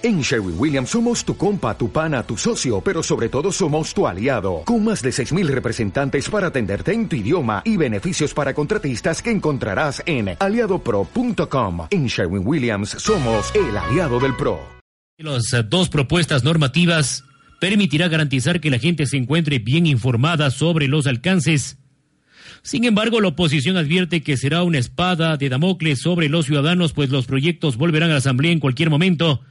En 0.00 0.20
Sherwin 0.20 0.54
Williams 0.56 0.90
somos 0.90 1.24
tu 1.24 1.36
compa, 1.36 1.76
tu 1.76 1.90
pana, 1.90 2.22
tu 2.22 2.36
socio, 2.36 2.80
pero 2.80 3.02
sobre 3.02 3.28
todo 3.28 3.50
somos 3.50 3.92
tu 3.92 4.06
aliado, 4.06 4.62
con 4.64 4.84
más 4.84 5.02
de 5.02 5.10
6.000 5.10 5.48
representantes 5.48 6.30
para 6.30 6.46
atenderte 6.46 6.92
en 6.92 7.08
tu 7.08 7.16
idioma 7.16 7.62
y 7.64 7.76
beneficios 7.76 8.32
para 8.32 8.54
contratistas 8.54 9.20
que 9.20 9.32
encontrarás 9.32 10.00
en 10.06 10.36
aliadopro.com. 10.38 11.88
En 11.90 12.06
Sherwin 12.06 12.46
Williams 12.46 12.90
somos 12.90 13.52
el 13.56 13.76
aliado 13.76 14.20
del 14.20 14.36
PRO. 14.36 14.60
Las 15.18 15.52
eh, 15.52 15.64
dos 15.64 15.88
propuestas 15.88 16.44
normativas 16.44 17.24
permitirá 17.58 18.06
garantizar 18.06 18.60
que 18.60 18.70
la 18.70 18.78
gente 18.78 19.04
se 19.04 19.16
encuentre 19.16 19.58
bien 19.58 19.84
informada 19.84 20.52
sobre 20.52 20.86
los 20.86 21.08
alcances. 21.08 21.76
Sin 22.62 22.84
embargo, 22.84 23.20
la 23.20 23.28
oposición 23.28 23.76
advierte 23.76 24.22
que 24.22 24.36
será 24.36 24.62
una 24.62 24.78
espada 24.78 25.36
de 25.36 25.48
Damocles 25.48 25.98
sobre 25.98 26.28
los 26.28 26.46
ciudadanos, 26.46 26.92
pues 26.92 27.10
los 27.10 27.26
proyectos 27.26 27.76
volverán 27.76 28.10
a 28.10 28.12
la 28.12 28.18
Asamblea 28.18 28.52
en 28.52 28.60
cualquier 28.60 28.90
momento 28.90 29.42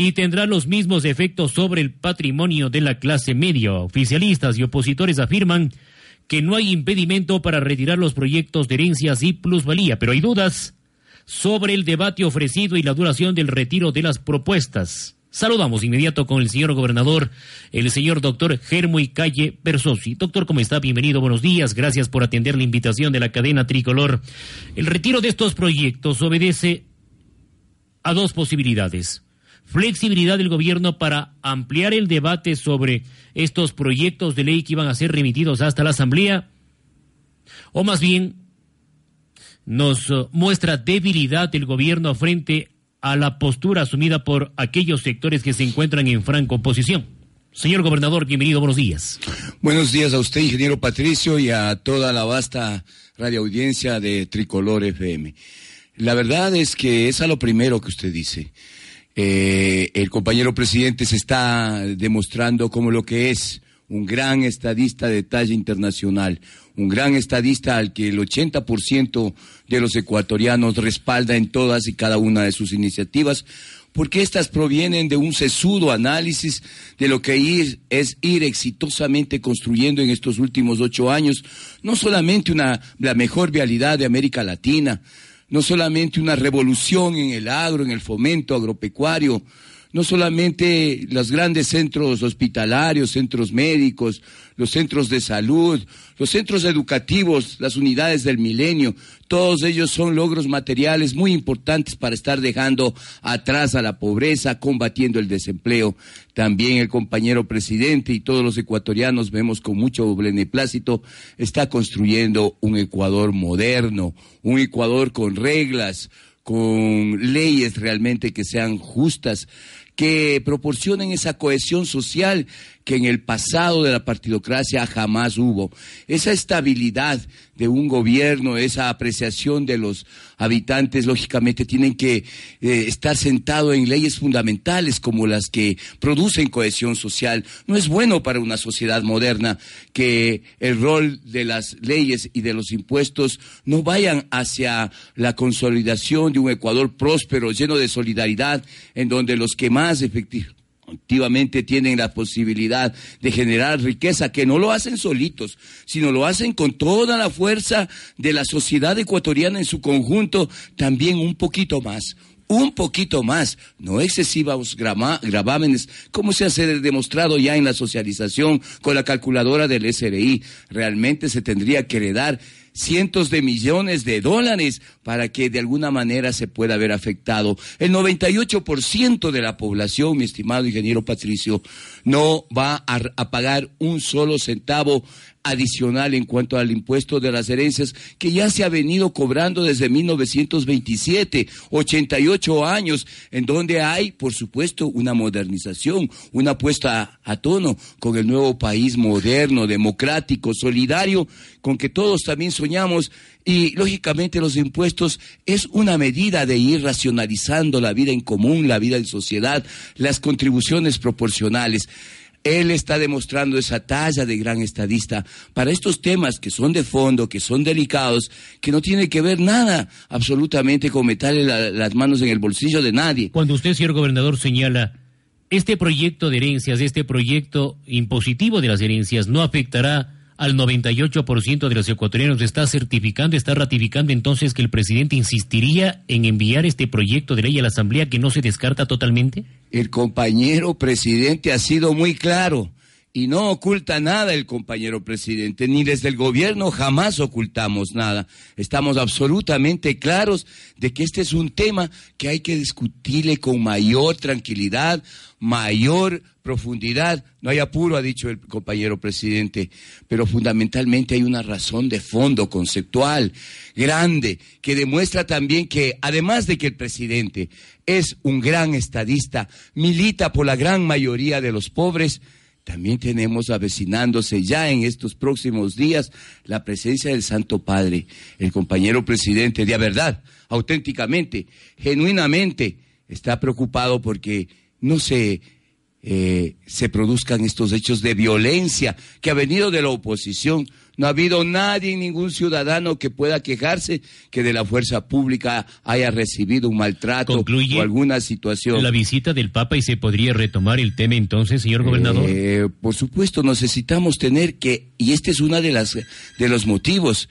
y 0.00 0.12
tendrá 0.12 0.46
los 0.46 0.68
mismos 0.68 1.04
efectos 1.04 1.50
sobre 1.50 1.80
el 1.80 1.92
patrimonio 1.92 2.70
de 2.70 2.80
la 2.80 3.00
clase 3.00 3.34
media. 3.34 3.72
Oficialistas 3.72 4.56
y 4.56 4.62
opositores 4.62 5.18
afirman 5.18 5.72
que 6.28 6.40
no 6.40 6.54
hay 6.54 6.70
impedimento 6.70 7.42
para 7.42 7.58
retirar 7.58 7.98
los 7.98 8.14
proyectos 8.14 8.68
de 8.68 8.76
herencias 8.76 9.24
y 9.24 9.32
plusvalía, 9.32 9.98
pero 9.98 10.12
hay 10.12 10.20
dudas 10.20 10.76
sobre 11.24 11.74
el 11.74 11.84
debate 11.84 12.24
ofrecido 12.24 12.76
y 12.76 12.84
la 12.84 12.94
duración 12.94 13.34
del 13.34 13.48
retiro 13.48 13.90
de 13.90 14.02
las 14.02 14.20
propuestas. 14.20 15.16
Saludamos 15.30 15.82
inmediato 15.82 16.28
con 16.28 16.42
el 16.42 16.48
señor 16.48 16.74
gobernador, 16.74 17.32
el 17.72 17.90
señor 17.90 18.20
doctor 18.20 18.56
Germui 18.56 19.08
Calle 19.08 19.58
Persosi. 19.64 20.14
Doctor, 20.14 20.46
¿cómo 20.46 20.60
está? 20.60 20.78
Bienvenido, 20.78 21.20
buenos 21.20 21.42
días. 21.42 21.74
Gracias 21.74 22.08
por 22.08 22.22
atender 22.22 22.56
la 22.56 22.62
invitación 22.62 23.12
de 23.12 23.18
la 23.18 23.32
cadena 23.32 23.66
tricolor. 23.66 24.22
El 24.76 24.86
retiro 24.86 25.20
de 25.20 25.28
estos 25.28 25.54
proyectos 25.54 26.22
obedece 26.22 26.84
a 28.04 28.14
dos 28.14 28.32
posibilidades 28.32 29.24
flexibilidad 29.68 30.38
del 30.38 30.48
gobierno 30.48 30.98
para 30.98 31.34
ampliar 31.42 31.92
el 31.92 32.08
debate 32.08 32.56
sobre 32.56 33.02
estos 33.34 33.72
proyectos 33.72 34.34
de 34.34 34.44
ley 34.44 34.62
que 34.62 34.72
iban 34.72 34.88
a 34.88 34.94
ser 34.94 35.12
remitidos 35.12 35.60
hasta 35.60 35.84
la 35.84 35.90
Asamblea, 35.90 36.48
o 37.72 37.84
más 37.84 38.00
bien 38.00 38.34
nos 39.66 40.08
uh, 40.10 40.28
muestra 40.32 40.78
debilidad 40.78 41.50
del 41.50 41.66
gobierno 41.66 42.14
frente 42.14 42.70
a 43.02 43.16
la 43.16 43.38
postura 43.38 43.82
asumida 43.82 44.24
por 44.24 44.52
aquellos 44.56 45.02
sectores 45.02 45.42
que 45.42 45.52
se 45.52 45.64
encuentran 45.64 46.06
en 46.08 46.22
franca 46.22 46.54
oposición. 46.54 47.06
Señor 47.52 47.82
gobernador, 47.82 48.24
bienvenido, 48.24 48.60
buenos 48.60 48.76
días. 48.76 49.20
Buenos 49.60 49.92
días 49.92 50.14
a 50.14 50.18
usted, 50.18 50.40
ingeniero 50.40 50.80
Patricio, 50.80 51.38
y 51.38 51.50
a 51.50 51.76
toda 51.76 52.12
la 52.12 52.24
vasta 52.24 52.84
radioaudiencia 53.18 54.00
de 54.00 54.26
Tricolor 54.26 54.84
FM. 54.84 55.34
La 55.96 56.14
verdad 56.14 56.54
es 56.54 56.76
que 56.76 57.08
es 57.08 57.20
a 57.20 57.26
lo 57.26 57.38
primero 57.38 57.80
que 57.80 57.88
usted 57.88 58.12
dice. 58.12 58.52
Eh, 59.20 59.90
el 59.94 60.10
compañero 60.10 60.54
presidente 60.54 61.04
se 61.04 61.16
está 61.16 61.84
demostrando 61.84 62.70
como 62.70 62.92
lo 62.92 63.02
que 63.02 63.30
es 63.30 63.62
un 63.88 64.06
gran 64.06 64.44
estadista 64.44 65.08
de 65.08 65.24
talla 65.24 65.52
internacional, 65.52 66.40
un 66.76 66.88
gran 66.88 67.16
estadista 67.16 67.78
al 67.78 67.92
que 67.92 68.10
el 68.10 68.18
80% 68.20 69.34
de 69.66 69.80
los 69.80 69.96
ecuatorianos 69.96 70.76
respalda 70.76 71.34
en 71.34 71.48
todas 71.48 71.88
y 71.88 71.94
cada 71.94 72.16
una 72.16 72.44
de 72.44 72.52
sus 72.52 72.72
iniciativas, 72.72 73.44
porque 73.92 74.22
éstas 74.22 74.46
provienen 74.46 75.08
de 75.08 75.16
un 75.16 75.32
sesudo 75.32 75.90
análisis 75.90 76.62
de 76.96 77.08
lo 77.08 77.20
que 77.20 77.76
es 77.90 78.18
ir 78.20 78.44
exitosamente 78.44 79.40
construyendo 79.40 80.00
en 80.00 80.10
estos 80.10 80.38
últimos 80.38 80.80
ocho 80.80 81.10
años, 81.10 81.42
no 81.82 81.96
solamente 81.96 82.52
una, 82.52 82.80
la 83.00 83.14
mejor 83.14 83.50
vialidad 83.50 83.98
de 83.98 84.04
América 84.04 84.44
Latina, 84.44 85.02
no 85.48 85.62
solamente 85.62 86.20
una 86.20 86.36
revolución 86.36 87.16
en 87.16 87.30
el 87.30 87.48
agro, 87.48 87.84
en 87.84 87.90
el 87.90 88.00
fomento 88.00 88.54
agropecuario, 88.54 89.42
no 89.92 90.04
solamente 90.04 91.06
los 91.10 91.30
grandes 91.30 91.68
centros 91.68 92.22
hospitalarios, 92.22 93.10
centros 93.10 93.52
médicos, 93.52 94.22
los 94.56 94.70
centros 94.70 95.08
de 95.08 95.20
salud, 95.20 95.80
los 96.18 96.30
centros 96.30 96.64
educativos, 96.64 97.56
las 97.60 97.76
unidades 97.76 98.24
del 98.24 98.38
milenio, 98.38 98.94
todos 99.28 99.62
ellos 99.62 99.90
son 99.90 100.16
logros 100.16 100.48
materiales 100.48 101.14
muy 101.14 101.32
importantes 101.32 101.96
para 101.96 102.14
estar 102.14 102.40
dejando 102.40 102.94
atrás 103.22 103.74
a 103.74 103.82
la 103.82 103.98
pobreza, 103.98 104.58
combatiendo 104.58 105.18
el 105.18 105.28
desempleo. 105.28 105.94
También 106.34 106.78
el 106.78 106.88
compañero 106.88 107.46
presidente 107.46 108.12
y 108.12 108.20
todos 108.20 108.42
los 108.42 108.56
ecuatorianos 108.58 109.30
vemos 109.30 109.60
con 109.60 109.76
mucho 109.76 110.16
beneplácito, 110.16 111.02
está 111.36 111.68
construyendo 111.68 112.56
un 112.60 112.76
Ecuador 112.78 113.32
moderno, 113.32 114.14
un 114.42 114.58
Ecuador 114.58 115.12
con 115.12 115.36
reglas, 115.36 116.10
con 116.48 117.34
leyes 117.34 117.76
realmente 117.76 118.32
que 118.32 118.42
sean 118.42 118.78
justas, 118.78 119.48
que 119.98 120.40
proporcionen 120.44 121.10
esa 121.10 121.34
cohesión 121.34 121.84
social 121.84 122.46
que 122.84 122.94
en 122.94 123.04
el 123.04 123.20
pasado 123.20 123.82
de 123.82 123.90
la 123.90 124.04
partidocracia 124.04 124.86
jamás 124.86 125.36
hubo. 125.36 125.72
Esa 126.06 126.30
estabilidad 126.30 127.20
de 127.56 127.66
un 127.66 127.88
gobierno, 127.88 128.56
esa 128.56 128.90
apreciación 128.90 129.66
de 129.66 129.76
los 129.76 130.06
habitantes, 130.36 131.04
lógicamente 131.04 131.64
tienen 131.64 131.96
que 131.96 132.24
eh, 132.60 132.84
estar 132.86 133.16
sentados 133.16 133.74
en 133.74 133.88
leyes 133.88 134.20
fundamentales 134.20 135.00
como 135.00 135.26
las 135.26 135.48
que 135.50 135.76
producen 135.98 136.48
cohesión 136.48 136.94
social. 136.94 137.44
No 137.66 137.76
es 137.76 137.88
bueno 137.88 138.22
para 138.22 138.38
una 138.38 138.56
sociedad 138.56 139.02
moderna 139.02 139.58
que 139.92 140.42
el 140.60 140.80
rol 140.80 141.20
de 141.24 141.44
las 141.44 141.76
leyes 141.80 142.30
y 142.32 142.42
de 142.42 142.54
los 142.54 142.70
impuestos 142.70 143.40
no 143.64 143.82
vayan 143.82 144.28
hacia 144.30 144.92
la 145.16 145.34
consolidación 145.34 146.32
de 146.32 146.38
un 146.38 146.50
Ecuador 146.50 146.96
próspero, 146.96 147.50
lleno 147.50 147.76
de 147.76 147.88
solidaridad, 147.88 148.64
en 148.94 149.08
donde 149.08 149.36
los 149.36 149.56
que 149.56 149.70
más 149.70 149.87
efectivamente 149.92 150.58
activamente 150.92 151.62
tienen 151.62 151.98
la 151.98 152.14
posibilidad 152.14 152.94
de 153.20 153.30
generar 153.30 153.80
riqueza, 153.80 154.32
que 154.32 154.46
no 154.46 154.58
lo 154.58 154.72
hacen 154.72 154.96
solitos, 154.96 155.58
sino 155.84 156.12
lo 156.12 156.26
hacen 156.26 156.52
con 156.52 156.72
toda 156.72 157.16
la 157.18 157.30
fuerza 157.30 157.88
de 158.16 158.32
la 158.32 158.44
sociedad 158.44 158.98
ecuatoriana 158.98 159.58
en 159.58 159.64
su 159.64 159.80
conjunto, 159.80 160.48
también 160.76 161.18
un 161.18 161.34
poquito 161.34 161.80
más, 161.80 162.16
un 162.48 162.74
poquito 162.74 163.22
más, 163.22 163.58
no 163.78 164.00
excesivos 164.00 164.76
gravámenes, 164.76 165.88
como 166.10 166.32
se 166.32 166.46
ha 166.46 166.48
demostrado 166.48 167.38
ya 167.38 167.56
en 167.56 167.64
la 167.64 167.74
socialización 167.74 168.62
con 168.80 168.94
la 168.94 169.04
calculadora 169.04 169.68
del 169.68 169.92
SRI. 169.92 170.42
Realmente 170.70 171.28
se 171.28 171.42
tendría 171.42 171.86
que 171.86 171.98
heredar 171.98 172.40
cientos 172.72 173.30
de 173.30 173.42
millones 173.42 174.04
de 174.04 174.20
dólares 174.20 174.80
para 175.02 175.28
que 175.28 175.50
de 175.50 175.58
alguna 175.58 175.90
manera 175.90 176.32
se 176.32 176.48
pueda 176.48 176.76
ver 176.76 176.92
afectado. 176.92 177.56
El 177.78 177.92
98% 177.92 179.30
de 179.30 179.42
la 179.42 179.56
población, 179.56 180.16
mi 180.16 180.24
estimado 180.24 180.66
ingeniero 180.66 181.04
Patricio, 181.04 181.62
no 182.04 182.44
va 182.56 182.84
a, 182.86 183.30
pagar 183.30 183.70
un 183.78 184.00
solo 184.00 184.38
centavo 184.38 185.04
adicional 185.44 186.14
en 186.14 186.24
cuanto 186.24 186.58
al 186.58 186.70
impuesto 186.70 187.20
de 187.20 187.32
las 187.32 187.48
herencias 187.48 187.94
que 188.18 188.32
ya 188.32 188.50
se 188.50 188.64
ha 188.64 188.68
venido 188.68 189.12
cobrando 189.12 189.62
desde 189.62 189.88
1927, 189.88 191.48
88 191.70 192.66
años, 192.66 193.06
en 193.30 193.46
donde 193.46 193.80
hay, 193.80 194.12
por 194.12 194.34
supuesto, 194.34 194.88
una 194.88 195.14
modernización, 195.14 196.10
una 196.32 196.58
puesta 196.58 197.18
a, 197.24 197.36
tono 197.36 197.76
con 197.98 198.16
el 198.16 198.26
nuevo 198.26 198.58
país 198.58 198.96
moderno, 198.96 199.66
democrático, 199.66 200.52
solidario, 200.54 201.26
con 201.60 201.78
que 201.78 201.88
todos 201.88 202.22
también 202.22 202.50
soñamos 202.50 202.67
y 203.44 203.74
lógicamente 203.76 204.40
los 204.40 204.56
impuestos 204.56 205.20
es 205.46 205.66
una 205.66 205.96
medida 205.96 206.46
de 206.46 206.58
ir 206.58 206.82
racionalizando 206.82 207.80
la 207.80 207.92
vida 207.92 208.12
en 208.12 208.20
común, 208.20 208.68
la 208.68 208.78
vida 208.78 208.96
en 208.96 209.06
sociedad, 209.06 209.64
las 209.96 210.20
contribuciones 210.20 210.98
proporcionales. 210.98 211.88
Él 212.44 212.70
está 212.70 212.98
demostrando 212.98 213.58
esa 213.58 213.80
talla 213.80 214.24
de 214.24 214.36
gran 214.36 214.62
estadista 214.62 215.24
para 215.54 215.70
estos 215.70 216.00
temas 216.00 216.38
que 216.38 216.50
son 216.50 216.72
de 216.72 216.84
fondo, 216.84 217.28
que 217.28 217.40
son 217.40 217.64
delicados, 217.64 218.30
que 218.60 218.70
no 218.70 218.80
tiene 218.80 219.08
que 219.08 219.20
ver 219.20 219.40
nada 219.40 219.88
absolutamente 220.08 220.90
con 220.90 221.06
meterle 221.06 221.72
las 221.72 221.94
manos 221.94 222.22
en 222.22 222.28
el 222.28 222.38
bolsillo 222.38 222.80
de 222.80 222.92
nadie. 222.92 223.30
Cuando 223.30 223.54
usted, 223.54 223.74
señor 223.74 223.92
gobernador, 223.92 224.38
señala, 224.38 224.94
este 225.50 225.76
proyecto 225.76 226.30
de 226.30 226.36
herencias, 226.36 226.80
este 226.80 227.04
proyecto 227.04 227.76
impositivo 227.86 228.60
de 228.60 228.68
las 228.68 228.80
herencias, 228.80 229.26
no 229.26 229.42
afectará 229.42 230.17
al 230.38 230.56
98% 230.56 231.68
de 231.68 231.74
los 231.74 231.88
ecuatorianos 231.88 232.40
está 232.40 232.66
certificando, 232.66 233.36
está 233.36 233.54
ratificando 233.54 234.12
entonces 234.12 234.54
que 234.54 234.62
el 234.62 234.70
presidente 234.70 235.16
insistiría 235.16 236.02
en 236.08 236.24
enviar 236.24 236.64
este 236.64 236.86
proyecto 236.86 237.34
de 237.34 237.42
ley 237.42 237.58
a 237.58 237.62
la 237.62 237.68
Asamblea 237.68 238.08
que 238.08 238.20
no 238.20 238.30
se 238.30 238.40
descarta 238.40 238.86
totalmente? 238.86 239.44
El 239.70 239.90
compañero 239.90 240.74
presidente 240.74 241.52
ha 241.52 241.58
sido 241.58 241.92
muy 241.92 242.14
claro 242.14 242.70
y 243.12 243.26
no 243.26 243.50
oculta 243.50 244.00
nada 244.00 244.34
el 244.34 244.46
compañero 244.46 245.04
presidente, 245.04 245.66
ni 245.66 245.82
desde 245.82 246.08
el 246.08 246.16
gobierno 246.16 246.70
jamás 246.70 247.20
ocultamos 247.20 247.92
nada. 247.94 248.26
Estamos 248.56 248.96
absolutamente 248.96 249.98
claros 249.98 250.46
de 250.76 250.92
que 250.92 251.04
este 251.04 251.22
es 251.22 251.32
un 251.32 251.50
tema 251.50 251.90
que 252.16 252.28
hay 252.28 252.40
que 252.40 252.56
discutirle 252.56 253.38
con 253.38 253.62
mayor 253.62 254.16
tranquilidad, 254.16 255.02
mayor 255.38 256.22
profundidad. 256.42 257.24
No 257.40 257.50
hay 257.50 257.58
apuro, 257.58 257.96
ha 257.96 258.02
dicho 258.02 258.28
el 258.28 258.40
compañero 258.40 259.00
presidente, 259.00 259.70
pero 260.06 260.26
fundamentalmente 260.26 261.14
hay 261.14 261.22
una 261.22 261.42
razón 261.42 261.88
de 261.88 262.00
fondo 262.00 262.50
conceptual 262.50 263.32
grande 263.74 264.38
que 264.60 264.74
demuestra 264.74 265.26
también 265.26 265.66
que, 265.66 265.98
además 266.02 266.46
de 266.46 266.58
que 266.58 266.68
el 266.68 266.76
presidente 266.76 267.48
es 267.86 268.16
un 268.22 268.40
gran 268.40 268.74
estadista, 268.74 269.48
milita 269.74 270.32
por 270.32 270.46
la 270.46 270.56
gran 270.56 270.86
mayoría 270.86 271.40
de 271.40 271.52
los 271.52 271.70
pobres, 271.70 272.20
también 272.68 272.98
tenemos 272.98 273.48
avecinándose 273.48 274.42
ya 274.42 274.70
en 274.70 274.82
estos 274.82 275.14
próximos 275.14 275.74
días 275.74 276.12
la 276.44 276.64
presencia 276.64 277.12
del 277.12 277.22
Santo 277.22 277.60
Padre, 277.60 278.06
el 278.38 278.52
compañero 278.52 279.06
presidente, 279.06 279.64
de 279.64 279.78
verdad, 279.78 280.22
auténticamente, 280.50 281.46
genuinamente, 281.78 282.76
está 283.08 283.40
preocupado 283.40 284.02
porque 284.02 284.48
no 284.82 284.98
se, 284.98 285.40
eh, 286.02 286.56
se 286.66 286.90
produzcan 286.90 287.42
estos 287.42 287.72
hechos 287.72 288.02
de 288.02 288.12
violencia 288.12 288.96
que 289.22 289.30
ha 289.30 289.34
venido 289.34 289.70
de 289.70 289.80
la 289.80 289.88
oposición 289.88 290.68
no 290.98 291.06
ha 291.06 291.10
habido 291.10 291.44
nadie, 291.44 291.96
ningún 291.96 292.32
ciudadano 292.32 292.98
que 292.98 293.08
pueda 293.08 293.40
quejarse 293.40 294.02
que 294.30 294.42
de 294.42 294.52
la 294.52 294.64
fuerza 294.64 295.06
pública 295.06 295.64
haya 295.84 296.10
recibido 296.10 296.68
un 296.68 296.76
maltrato 296.76 297.34
o 297.34 297.80
alguna 297.80 298.20
situación. 298.20 298.82
La 298.82 298.90
visita 298.90 299.32
del 299.32 299.50
Papa 299.50 299.76
y 299.76 299.82
se 299.82 299.96
podría 299.96 300.32
retomar 300.32 300.80
el 300.80 300.96
tema 300.96 301.14
entonces, 301.14 301.62
señor 301.62 301.84
gobernador. 301.84 302.24
Eh, 302.28 302.68
por 302.80 302.96
supuesto, 302.96 303.44
necesitamos 303.44 304.18
tener 304.18 304.58
que, 304.58 304.88
y 304.98 305.12
este 305.12 305.30
es 305.30 305.40
uno 305.40 305.62
de, 305.62 305.70
las, 305.70 305.94
de 305.94 306.48
los 306.48 306.66
motivos, 306.66 307.28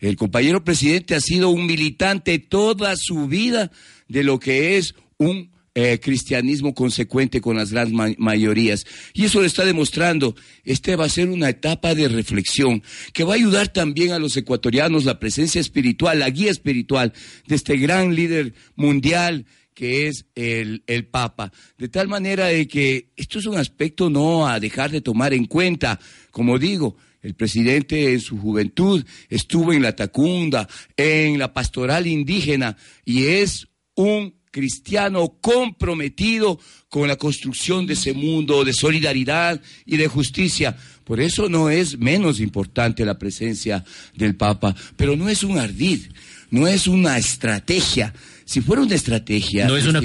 el 0.00 0.16
compañero 0.16 0.64
presidente 0.64 1.14
ha 1.14 1.20
sido 1.20 1.50
un 1.50 1.66
militante 1.66 2.40
toda 2.40 2.94
su 2.96 3.28
vida 3.28 3.70
de 4.08 4.24
lo 4.24 4.40
que 4.40 4.76
es 4.76 4.96
un 5.18 5.53
eh, 5.74 5.98
cristianismo 6.00 6.74
consecuente 6.74 7.40
con 7.40 7.56
las 7.56 7.72
grandes 7.72 8.16
mayorías. 8.18 8.86
Y 9.12 9.24
eso 9.24 9.40
lo 9.40 9.46
está 9.46 9.64
demostrando. 9.64 10.36
Este 10.64 10.96
va 10.96 11.06
a 11.06 11.08
ser 11.08 11.28
una 11.28 11.48
etapa 11.48 11.94
de 11.94 12.08
reflexión 12.08 12.82
que 13.12 13.24
va 13.24 13.32
a 13.32 13.36
ayudar 13.36 13.68
también 13.68 14.12
a 14.12 14.18
los 14.18 14.36
ecuatorianos 14.36 15.04
la 15.04 15.18
presencia 15.18 15.60
espiritual, 15.60 16.20
la 16.20 16.30
guía 16.30 16.50
espiritual 16.50 17.12
de 17.46 17.54
este 17.56 17.76
gran 17.76 18.14
líder 18.14 18.54
mundial 18.76 19.46
que 19.74 20.06
es 20.06 20.26
el, 20.36 20.84
el 20.86 21.06
Papa. 21.06 21.52
De 21.76 21.88
tal 21.88 22.06
manera 22.06 22.46
de 22.46 22.68
que 22.68 23.10
esto 23.16 23.40
es 23.40 23.46
un 23.46 23.56
aspecto 23.56 24.08
no 24.08 24.46
a 24.46 24.60
dejar 24.60 24.92
de 24.92 25.00
tomar 25.00 25.34
en 25.34 25.46
cuenta. 25.46 25.98
Como 26.30 26.58
digo, 26.60 26.96
el 27.20 27.34
presidente 27.34 28.12
en 28.12 28.20
su 28.20 28.38
juventud 28.38 29.04
estuvo 29.28 29.72
en 29.72 29.82
la 29.82 29.96
Tacunda, 29.96 30.68
en 30.96 31.38
la 31.38 31.52
pastoral 31.52 32.06
indígena, 32.06 32.76
y 33.04 33.24
es 33.24 33.66
un 33.96 34.34
cristiano 34.54 35.36
comprometido 35.40 36.60
con 36.88 37.08
la 37.08 37.16
construcción 37.16 37.88
de 37.88 37.94
ese 37.94 38.12
mundo 38.12 38.64
de 38.64 38.72
solidaridad 38.72 39.60
y 39.84 39.96
de 39.96 40.06
justicia. 40.06 40.76
Por 41.02 41.20
eso 41.20 41.48
no 41.48 41.70
es 41.70 41.98
menos 41.98 42.38
importante 42.38 43.04
la 43.04 43.18
presencia 43.18 43.84
del 44.14 44.36
Papa, 44.36 44.76
pero 44.96 45.16
no 45.16 45.28
es 45.28 45.42
un 45.42 45.58
ardid, 45.58 46.02
no 46.50 46.68
es 46.68 46.86
una 46.86 47.18
estrategia. 47.18 48.14
Si 48.44 48.60
fuera 48.60 48.82
una 48.82 48.94
estrategia, 48.94 49.66
no 49.66 49.76
es 49.76 49.86
una 49.86 50.02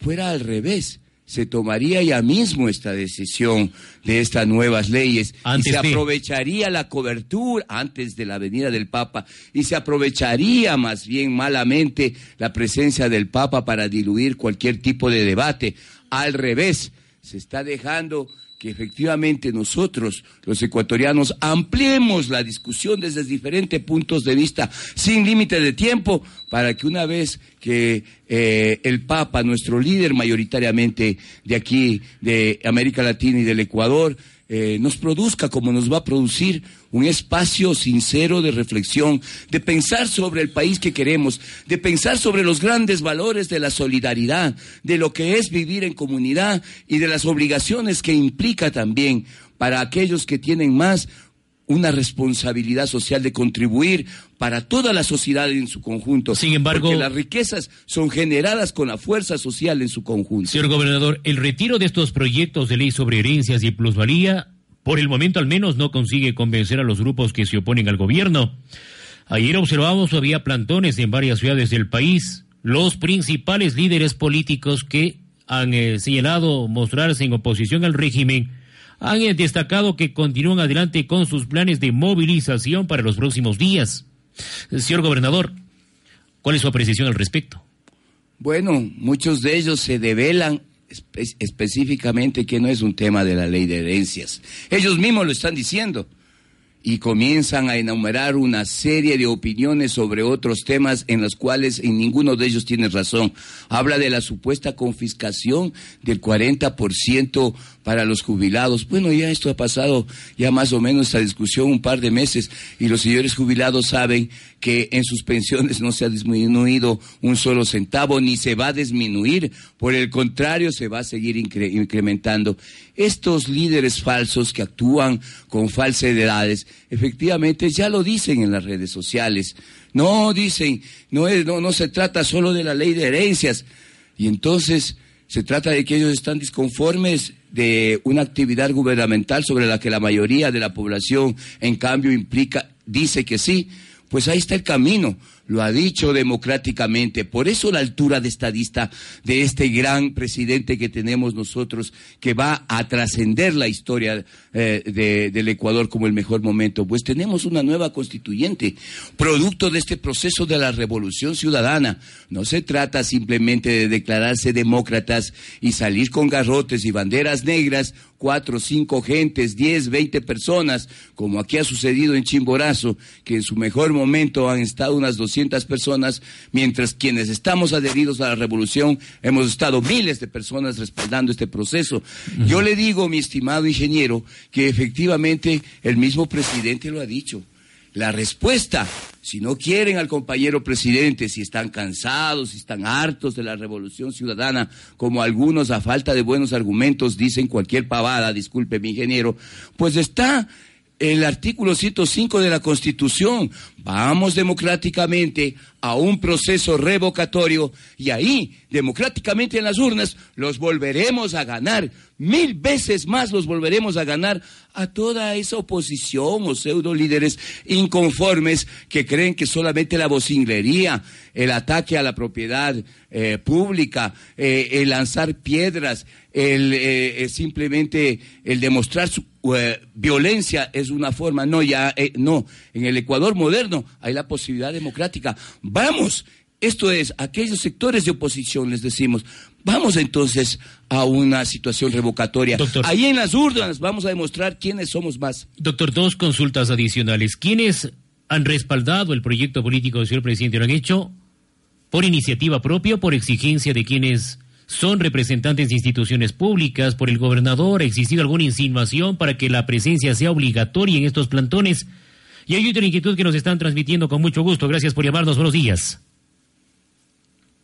fuera 0.00 0.30
al 0.30 0.40
revés 0.40 0.98
se 1.30 1.46
tomaría 1.46 2.02
ya 2.02 2.22
mismo 2.22 2.68
esta 2.68 2.90
decisión 2.90 3.70
de 4.02 4.18
estas 4.18 4.48
nuevas 4.48 4.90
leyes. 4.90 5.32
Y 5.58 5.62
se 5.62 5.78
aprovecharía 5.78 6.70
la 6.70 6.88
cobertura 6.88 7.64
antes 7.68 8.16
de 8.16 8.26
la 8.26 8.38
venida 8.38 8.72
del 8.72 8.88
Papa. 8.88 9.26
Y 9.52 9.62
se 9.62 9.76
aprovecharía 9.76 10.76
más 10.76 11.06
bien 11.06 11.32
malamente 11.32 12.14
la 12.36 12.52
presencia 12.52 13.08
del 13.08 13.28
Papa 13.28 13.64
para 13.64 13.88
diluir 13.88 14.36
cualquier 14.36 14.82
tipo 14.82 15.08
de 15.08 15.24
debate. 15.24 15.76
Al 16.10 16.32
revés, 16.32 16.90
se 17.22 17.36
está 17.36 17.62
dejando 17.62 18.26
que 18.60 18.68
efectivamente 18.68 19.52
nosotros, 19.52 20.22
los 20.44 20.62
ecuatorianos, 20.62 21.34
ampliemos 21.40 22.28
la 22.28 22.42
discusión 22.42 23.00
desde 23.00 23.24
diferentes 23.24 23.82
puntos 23.82 24.22
de 24.22 24.34
vista, 24.34 24.70
sin 24.94 25.24
límite 25.24 25.58
de 25.60 25.72
tiempo, 25.72 26.22
para 26.50 26.76
que 26.76 26.86
una 26.86 27.06
vez 27.06 27.40
que 27.58 28.04
eh, 28.28 28.78
el 28.84 29.00
Papa, 29.06 29.42
nuestro 29.42 29.80
líder 29.80 30.12
mayoritariamente 30.12 31.16
de 31.42 31.56
aquí, 31.56 32.02
de 32.20 32.60
América 32.66 33.02
Latina 33.02 33.38
y 33.38 33.44
del 33.44 33.60
Ecuador, 33.60 34.14
eh, 34.52 34.78
nos 34.80 34.96
produzca 34.96 35.48
como 35.48 35.70
nos 35.70 35.90
va 35.92 35.98
a 35.98 36.04
producir 36.04 36.64
un 36.90 37.04
espacio 37.04 37.72
sincero 37.76 38.42
de 38.42 38.50
reflexión, 38.50 39.22
de 39.48 39.60
pensar 39.60 40.08
sobre 40.08 40.42
el 40.42 40.50
país 40.50 40.80
que 40.80 40.92
queremos, 40.92 41.40
de 41.68 41.78
pensar 41.78 42.18
sobre 42.18 42.42
los 42.42 42.60
grandes 42.60 43.00
valores 43.00 43.48
de 43.48 43.60
la 43.60 43.70
solidaridad, 43.70 44.56
de 44.82 44.98
lo 44.98 45.12
que 45.12 45.38
es 45.38 45.50
vivir 45.50 45.84
en 45.84 45.94
comunidad 45.94 46.64
y 46.88 46.98
de 46.98 47.06
las 47.06 47.26
obligaciones 47.26 48.02
que 48.02 48.12
implica 48.12 48.72
también 48.72 49.24
para 49.56 49.80
aquellos 49.80 50.26
que 50.26 50.36
tienen 50.36 50.76
más 50.76 51.08
una 51.70 51.92
responsabilidad 51.92 52.86
social 52.86 53.22
de 53.22 53.32
contribuir 53.32 54.06
para 54.38 54.62
toda 54.62 54.92
la 54.92 55.04
sociedad 55.04 55.48
en 55.50 55.68
su 55.68 55.80
conjunto. 55.80 56.34
Sin 56.34 56.52
embargo, 56.52 56.88
porque 56.88 56.98
las 56.98 57.12
riquezas 57.12 57.70
son 57.86 58.10
generadas 58.10 58.72
con 58.72 58.88
la 58.88 58.98
fuerza 58.98 59.38
social 59.38 59.80
en 59.80 59.88
su 59.88 60.02
conjunto. 60.02 60.50
Señor 60.50 60.66
gobernador, 60.66 61.20
el 61.22 61.36
retiro 61.36 61.78
de 61.78 61.86
estos 61.86 62.10
proyectos 62.10 62.68
de 62.68 62.76
ley 62.76 62.90
sobre 62.90 63.20
herencias 63.20 63.62
y 63.62 63.70
plusvalía, 63.70 64.48
por 64.82 64.98
el 64.98 65.08
momento 65.08 65.38
al 65.38 65.46
menos, 65.46 65.76
no 65.76 65.92
consigue 65.92 66.34
convencer 66.34 66.80
a 66.80 66.84
los 66.84 67.00
grupos 67.00 67.32
que 67.32 67.46
se 67.46 67.58
oponen 67.58 67.88
al 67.88 67.96
gobierno. 67.96 68.58
Ayer 69.26 69.56
observamos 69.56 70.12
había 70.12 70.42
plantones 70.42 70.98
en 70.98 71.12
varias 71.12 71.38
ciudades 71.38 71.70
del 71.70 71.88
país. 71.88 72.46
Los 72.62 72.96
principales 72.96 73.76
líderes 73.76 74.14
políticos 74.14 74.82
que 74.82 75.20
han 75.46 75.72
eh, 75.72 76.00
señalado 76.00 76.66
mostrarse 76.66 77.24
en 77.24 77.32
oposición 77.32 77.84
al 77.84 77.94
régimen 77.94 78.59
han 79.00 79.18
destacado 79.36 79.96
que 79.96 80.12
continúan 80.12 80.60
adelante 80.60 81.06
con 81.06 81.26
sus 81.26 81.46
planes 81.46 81.80
de 81.80 81.90
movilización 81.90 82.86
para 82.86 83.02
los 83.02 83.16
próximos 83.16 83.58
días. 83.58 84.04
Señor 84.70 85.02
gobernador, 85.02 85.52
¿cuál 86.42 86.56
es 86.56 86.62
su 86.62 86.68
apreciación 86.68 87.08
al 87.08 87.14
respecto? 87.14 87.62
Bueno, 88.38 88.80
muchos 88.96 89.42
de 89.42 89.56
ellos 89.56 89.80
se 89.80 89.98
develan 89.98 90.62
específicamente 91.38 92.46
que 92.46 92.60
no 92.60 92.68
es 92.68 92.82
un 92.82 92.94
tema 92.94 93.24
de 93.24 93.34
la 93.34 93.46
ley 93.46 93.66
de 93.66 93.78
herencias. 93.78 94.42
Ellos 94.70 94.98
mismos 94.98 95.26
lo 95.26 95.32
están 95.32 95.54
diciendo 95.54 96.06
y 96.82 96.98
comienzan 96.98 97.68
a 97.68 97.76
enumerar 97.76 98.36
una 98.36 98.64
serie 98.64 99.18
de 99.18 99.26
opiniones 99.26 99.92
sobre 99.92 100.22
otros 100.22 100.60
temas 100.64 101.04
en 101.08 101.20
los 101.20 101.36
cuales 101.36 101.82
ninguno 101.84 102.36
de 102.36 102.46
ellos 102.46 102.64
tiene 102.64 102.88
razón. 102.88 103.32
Habla 103.68 103.98
de 103.98 104.10
la 104.10 104.20
supuesta 104.20 104.74
confiscación 104.74 105.74
del 106.02 106.20
40% 106.20 107.54
para 107.82 108.04
los 108.04 108.22
jubilados. 108.22 108.88
Bueno, 108.88 109.12
ya 109.12 109.30
esto 109.30 109.50
ha 109.50 109.56
pasado 109.56 110.06
ya 110.36 110.50
más 110.50 110.72
o 110.72 110.80
menos 110.80 111.06
esta 111.06 111.20
discusión 111.20 111.70
un 111.70 111.80
par 111.80 112.00
de 112.00 112.10
meses 112.10 112.50
y 112.78 112.88
los 112.88 113.02
señores 113.02 113.34
jubilados 113.34 113.86
saben 113.88 114.30
que 114.60 114.90
en 114.92 115.04
sus 115.04 115.22
pensiones 115.22 115.80
no 115.80 115.90
se 115.90 116.04
ha 116.04 116.10
disminuido 116.10 117.00
un 117.22 117.36
solo 117.36 117.64
centavo 117.64 118.20
ni 118.20 118.36
se 118.36 118.54
va 118.54 118.68
a 118.68 118.72
disminuir, 118.72 119.52
por 119.78 119.94
el 119.94 120.10
contrario 120.10 120.70
se 120.72 120.88
va 120.88 120.98
a 120.98 121.04
seguir 121.04 121.36
incrementando. 121.36 122.58
Estos 122.94 123.48
líderes 123.48 124.02
falsos 124.02 124.52
que 124.52 124.62
actúan 124.62 125.20
con 125.48 125.70
falsedades, 125.70 126.66
efectivamente 126.90 127.70
ya 127.70 127.88
lo 127.88 128.02
dicen 128.02 128.42
en 128.42 128.52
las 128.52 128.64
redes 128.64 128.90
sociales. 128.90 129.56
No 129.92 130.32
dicen, 130.34 130.82
no 131.10 131.26
es 131.26 131.46
no 131.46 131.60
no 131.60 131.72
se 131.72 131.88
trata 131.88 132.22
solo 132.22 132.52
de 132.52 132.64
la 132.64 132.74
ley 132.74 132.92
de 132.92 133.04
herencias. 133.04 133.64
Y 134.18 134.26
entonces 134.28 134.96
se 135.30 135.44
trata 135.44 135.70
de 135.70 135.84
que 135.84 135.94
ellos 135.94 136.12
están 136.12 136.40
disconformes 136.40 137.34
de 137.52 138.00
una 138.02 138.22
actividad 138.22 138.72
gubernamental 138.72 139.44
sobre 139.44 139.66
la 139.66 139.78
que 139.78 139.88
la 139.88 140.00
mayoría 140.00 140.50
de 140.50 140.58
la 140.58 140.74
población, 140.74 141.36
en 141.60 141.76
cambio, 141.76 142.10
implica, 142.10 142.70
dice 142.84 143.24
que 143.24 143.38
sí, 143.38 143.68
pues 144.08 144.26
ahí 144.26 144.38
está 144.38 144.56
el 144.56 144.64
camino 144.64 145.16
lo 145.50 145.62
ha 145.64 145.72
dicho 145.72 146.12
democráticamente. 146.12 147.24
Por 147.24 147.48
eso 147.48 147.72
la 147.72 147.80
altura 147.80 148.20
de 148.20 148.28
estadista 148.28 148.88
de 149.24 149.42
este 149.42 149.68
gran 149.68 150.14
presidente 150.14 150.78
que 150.78 150.88
tenemos 150.88 151.34
nosotros, 151.34 151.92
que 152.20 152.34
va 152.34 152.64
a 152.68 152.86
trascender 152.86 153.56
la 153.56 153.66
historia 153.66 154.24
eh, 154.54 155.30
del 155.32 155.48
Ecuador 155.48 155.88
como 155.88 156.06
el 156.06 156.12
mejor 156.12 156.40
momento. 156.40 156.86
Pues 156.86 157.02
tenemos 157.02 157.46
una 157.46 157.64
nueva 157.64 157.92
constituyente, 157.92 158.76
producto 159.16 159.70
de 159.70 159.80
este 159.80 159.96
proceso 159.96 160.46
de 160.46 160.56
la 160.56 160.70
revolución 160.70 161.34
ciudadana. 161.34 161.98
No 162.28 162.44
se 162.44 162.62
trata 162.62 163.02
simplemente 163.02 163.70
de 163.70 163.88
declararse 163.88 164.52
demócratas 164.52 165.34
y 165.60 165.72
salir 165.72 166.10
con 166.10 166.28
garrotes 166.28 166.84
y 166.84 166.92
banderas 166.92 167.42
negras 167.42 167.92
cuatro, 168.20 168.60
cinco 168.60 169.00
gentes, 169.00 169.56
diez, 169.56 169.88
veinte 169.88 170.20
personas, 170.20 170.90
como 171.14 171.40
aquí 171.40 171.56
ha 171.56 171.64
sucedido 171.64 172.14
en 172.14 172.22
Chimborazo, 172.22 172.98
que 173.24 173.36
en 173.36 173.42
su 173.42 173.56
mejor 173.56 173.94
momento 173.94 174.50
han 174.50 174.60
estado 174.60 174.94
unas 174.94 175.16
doscientas 175.16 175.64
personas, 175.64 176.20
mientras 176.52 176.92
quienes 176.92 177.30
estamos 177.30 177.72
adheridos 177.72 178.20
a 178.20 178.28
la 178.28 178.34
revolución 178.34 178.98
hemos 179.22 179.48
estado 179.48 179.80
miles 179.80 180.20
de 180.20 180.28
personas 180.28 180.76
respaldando 180.76 181.32
este 181.32 181.46
proceso. 181.46 182.02
Yo 182.46 182.60
le 182.60 182.76
digo, 182.76 183.08
mi 183.08 183.16
estimado 183.16 183.66
ingeniero, 183.66 184.22
que 184.50 184.68
efectivamente 184.68 185.62
el 185.82 185.96
mismo 185.96 186.26
presidente 186.26 186.90
lo 186.90 187.00
ha 187.00 187.06
dicho. 187.06 187.42
La 187.92 188.12
respuesta, 188.12 188.86
si 189.20 189.40
no 189.40 189.56
quieren 189.56 189.96
al 189.96 190.06
compañero 190.06 190.62
presidente, 190.62 191.28
si 191.28 191.42
están 191.42 191.70
cansados, 191.70 192.50
si 192.50 192.58
están 192.58 192.86
hartos 192.86 193.34
de 193.34 193.42
la 193.42 193.56
revolución 193.56 194.12
ciudadana, 194.12 194.70
como 194.96 195.22
algunos 195.22 195.72
a 195.72 195.80
falta 195.80 196.14
de 196.14 196.22
buenos 196.22 196.52
argumentos 196.52 197.16
dicen 197.16 197.48
cualquier 197.48 197.88
pavada, 197.88 198.32
disculpe 198.32 198.78
mi 198.78 198.90
ingeniero, 198.90 199.36
pues 199.76 199.96
está 199.96 200.46
el 201.00 201.24
artículo 201.24 201.74
105 201.74 202.40
de 202.40 202.50
la 202.50 202.60
Constitución. 202.60 203.50
Vamos 203.82 204.34
democráticamente 204.34 205.54
a 205.80 205.94
un 205.94 206.20
proceso 206.20 206.76
revocatorio 206.76 207.72
y 207.96 208.10
ahí, 208.10 208.58
democráticamente 208.70 209.58
en 209.58 209.64
las 209.64 209.78
urnas, 209.78 210.16
los 210.34 210.58
volveremos 210.58 211.34
a 211.34 211.44
ganar. 211.44 211.90
Mil 212.18 212.52
veces 212.54 213.06
más 213.06 213.32
los 213.32 213.46
volveremos 213.46 213.96
a 213.96 214.04
ganar 214.04 214.42
a 214.74 214.88
toda 214.88 215.36
esa 215.36 215.56
oposición 215.56 216.42
o 216.42 216.54
pseudo 216.54 216.94
líderes 216.94 217.38
inconformes 217.64 218.66
que 218.90 219.06
creen 219.06 219.34
que 219.34 219.46
solamente 219.46 219.96
la 219.96 220.06
vocinglería, 220.06 221.02
el 221.32 221.50
ataque 221.50 221.96
a 221.96 222.02
la 222.02 222.14
propiedad 222.14 222.76
eh, 223.10 223.38
pública, 223.38 224.12
eh, 224.36 224.68
el 224.72 224.90
lanzar 224.90 225.34
piedras, 225.36 226.06
el 226.32 226.74
eh, 226.74 227.28
simplemente 227.30 228.20
el 228.44 228.60
demostrar 228.60 229.08
su 229.08 229.24
violencia 229.94 230.70
es 230.74 230.90
una 230.90 231.12
forma. 231.12 231.46
No, 231.46 231.62
ya, 231.62 231.94
no. 232.16 232.44
En 232.74 232.84
el 232.84 232.98
Ecuador 232.98 233.34
moderno 233.34 233.69
hay 234.00 234.14
la 234.14 234.28
posibilidad 234.28 234.72
democrática. 234.72 235.36
Vamos, 235.62 236.24
esto 236.60 236.90
es, 236.90 237.14
aquellos 237.16 237.58
sectores 237.58 238.04
de 238.04 238.10
oposición 238.10 238.70
les 238.70 238.82
decimos, 238.82 239.24
vamos 239.64 239.96
entonces 239.96 240.58
a 240.88 241.04
una 241.04 241.44
situación 241.44 241.92
revocatoria. 241.92 242.58
Ahí 242.84 243.06
en 243.06 243.16
las 243.16 243.34
urnas 243.34 243.78
vamos 243.78 244.04
a 244.04 244.08
demostrar 244.08 244.58
quiénes 244.58 244.90
somos 244.90 245.18
más. 245.18 245.48
Doctor, 245.56 245.92
dos 245.92 246.16
consultas 246.16 246.70
adicionales. 246.70 247.36
¿Quiénes 247.36 247.90
han 248.28 248.44
respaldado 248.44 249.12
el 249.12 249.22
proyecto 249.22 249.62
político 249.62 249.98
del 249.98 250.08
señor 250.08 250.22
presidente? 250.22 250.58
¿Lo 250.58 250.64
han 250.64 250.70
hecho 250.70 251.10
por 251.90 252.04
iniciativa 252.04 252.62
propia 252.62 252.98
por 252.98 253.14
exigencia 253.14 253.72
de 253.72 253.84
quienes 253.84 254.38
son 254.66 255.00
representantes 255.00 255.68
de 255.68 255.74
instituciones 255.74 256.32
públicas, 256.32 256.94
por 256.94 257.10
el 257.10 257.18
gobernador? 257.18 257.82
¿Ha 257.82 257.84
existido 257.84 258.22
alguna 258.22 258.44
insinuación 258.44 259.16
para 259.16 259.36
que 259.36 259.50
la 259.50 259.66
presencia 259.66 260.14
sea 260.14 260.30
obligatoria 260.30 260.98
en 260.98 261.04
estos 261.04 261.26
plantones? 261.26 261.86
Y 262.50 262.56
hay 262.56 262.68
otra 262.68 262.84
inquietud 262.84 263.16
que 263.16 263.22
nos 263.22 263.36
están 263.36 263.60
transmitiendo 263.60 264.08
con 264.08 264.20
mucho 264.20 264.42
gusto. 264.42 264.66
Gracias 264.66 264.92
por 264.92 265.04
llamarnos. 265.04 265.36
Buenos 265.36 265.52
días. 265.52 266.02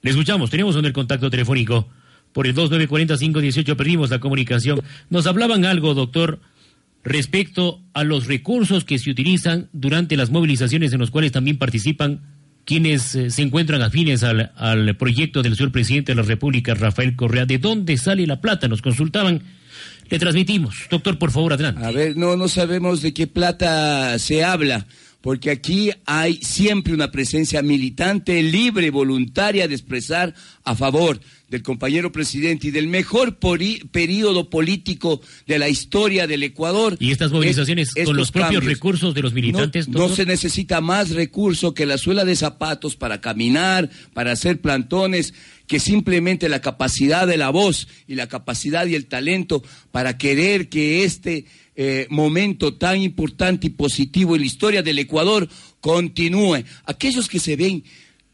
Le 0.01 0.11
escuchamos. 0.11 0.49
Tenemos 0.49 0.77
el 0.77 0.93
contacto 0.93 1.29
telefónico. 1.29 1.89
Por 2.33 2.47
el 2.47 2.55
2940-518 2.55 3.75
perdimos 3.75 4.11
la 4.11 4.21
comunicación. 4.21 4.81
Nos 5.11 5.27
hablaban 5.27 5.65
algo, 5.65 5.93
doctor, 5.95 6.39
respecto 7.03 7.81
a 7.95 8.05
los 8.05 8.29
recursos 8.29 8.85
que 8.85 9.01
se 9.01 9.11
utilizan 9.11 9.71
durante 9.73 10.17
las 10.17 10.31
movilizaciones 10.31 10.93
en 10.93 11.01
los 11.01 11.11
cuales 11.11 11.33
también 11.33 11.59
participan 11.59 12.21
quienes 12.65 13.13
eh, 13.17 13.31
se 13.31 13.43
encuentran 13.43 13.83
afines 13.83 14.23
al, 14.23 14.53
al 14.55 14.97
proyecto 14.97 15.43
del 15.43 15.57
señor 15.57 15.73
presidente 15.73 16.13
de 16.13 16.23
la 16.23 16.29
República, 16.29 16.75
Rafael 16.75 17.17
Correa. 17.17 17.45
¿De 17.45 17.59
dónde 17.59 17.97
sale 17.97 18.25
la 18.25 18.41
plata? 18.41 18.69
Nos 18.69 18.83
consultaban 18.83 19.43
le 20.09 20.19
transmitimos. 20.19 20.77
Doctor, 20.91 21.19
por 21.19 21.31
favor, 21.31 21.53
adelante. 21.53 21.85
A 21.85 21.91
ver, 21.91 22.17
no, 22.17 22.37
no 22.37 22.49
sabemos 22.49 23.03
de 23.03 23.13
qué 23.13 23.27
plata 23.27 24.19
se 24.19 24.45
habla, 24.45 24.87
porque 25.21 25.51
aquí 25.51 25.91
hay 26.05 26.37
siempre 26.43 26.95
una 26.95 27.11
presencia 27.11 27.63
militante, 27.63 28.43
libre, 28.43 28.91
voluntaria 28.91 29.67
de 29.69 29.75
expresar 29.75 30.35
a 30.65 30.75
favor 30.75 31.21
del 31.49 31.63
compañero 31.63 32.11
presidente 32.11 32.69
y 32.69 32.71
del 32.71 32.89
mejor 32.89 33.39
periodo 33.39 34.51
político 34.51 35.21
de 35.47 35.59
la 35.59 35.69
historia 35.69 36.27
del 36.27 36.43
Ecuador. 36.43 36.97
¿Y 36.99 37.13
estas 37.13 37.31
movilizaciones 37.31 37.93
con 38.05 38.17
los 38.17 38.33
propios 38.33 38.65
recursos 38.65 39.15
de 39.15 39.23
los 39.23 39.33
militantes? 39.33 39.89
No, 39.89 40.01
no, 40.01 40.09
se 40.09 40.27
necesita 40.27 40.81
más 40.81 41.11
recurso 41.11 41.73
que 41.73 41.87
la 41.87 41.99
suela 41.99 42.25
de 42.25 42.35
zapatos 42.35 42.97
para 42.97 43.21
caminar, 43.21 43.91
para 44.13 44.33
hacer 44.33 44.61
plantones, 44.61 45.35
que 45.67 45.81
simplemente 45.81 46.49
la 46.49 46.61
capacidad 46.61 47.27
de 47.27 47.37
la 47.37 47.51
voz 47.51 47.89
y 48.07 48.15
la 48.15 48.29
capacidad 48.29 48.87
y 48.87 48.95
el 48.95 49.07
talento 49.07 49.63
para 49.93 50.19
querer 50.19 50.69
que 50.69 51.05
este 51.05 51.47
eh, 51.77 52.07
momento 52.11 52.75
tan 52.75 53.01
importante 53.03 53.67
y 53.67 53.71
positivo 53.71 54.35
en 54.35 54.41
la 54.41 54.47
historia 54.47 54.83
del 54.83 54.99
Ecuador 54.99 55.49
continúe. 55.81 56.65
Aquellos 56.85 57.29
que 57.29 57.39
se 57.39 57.57
ven 57.57 57.85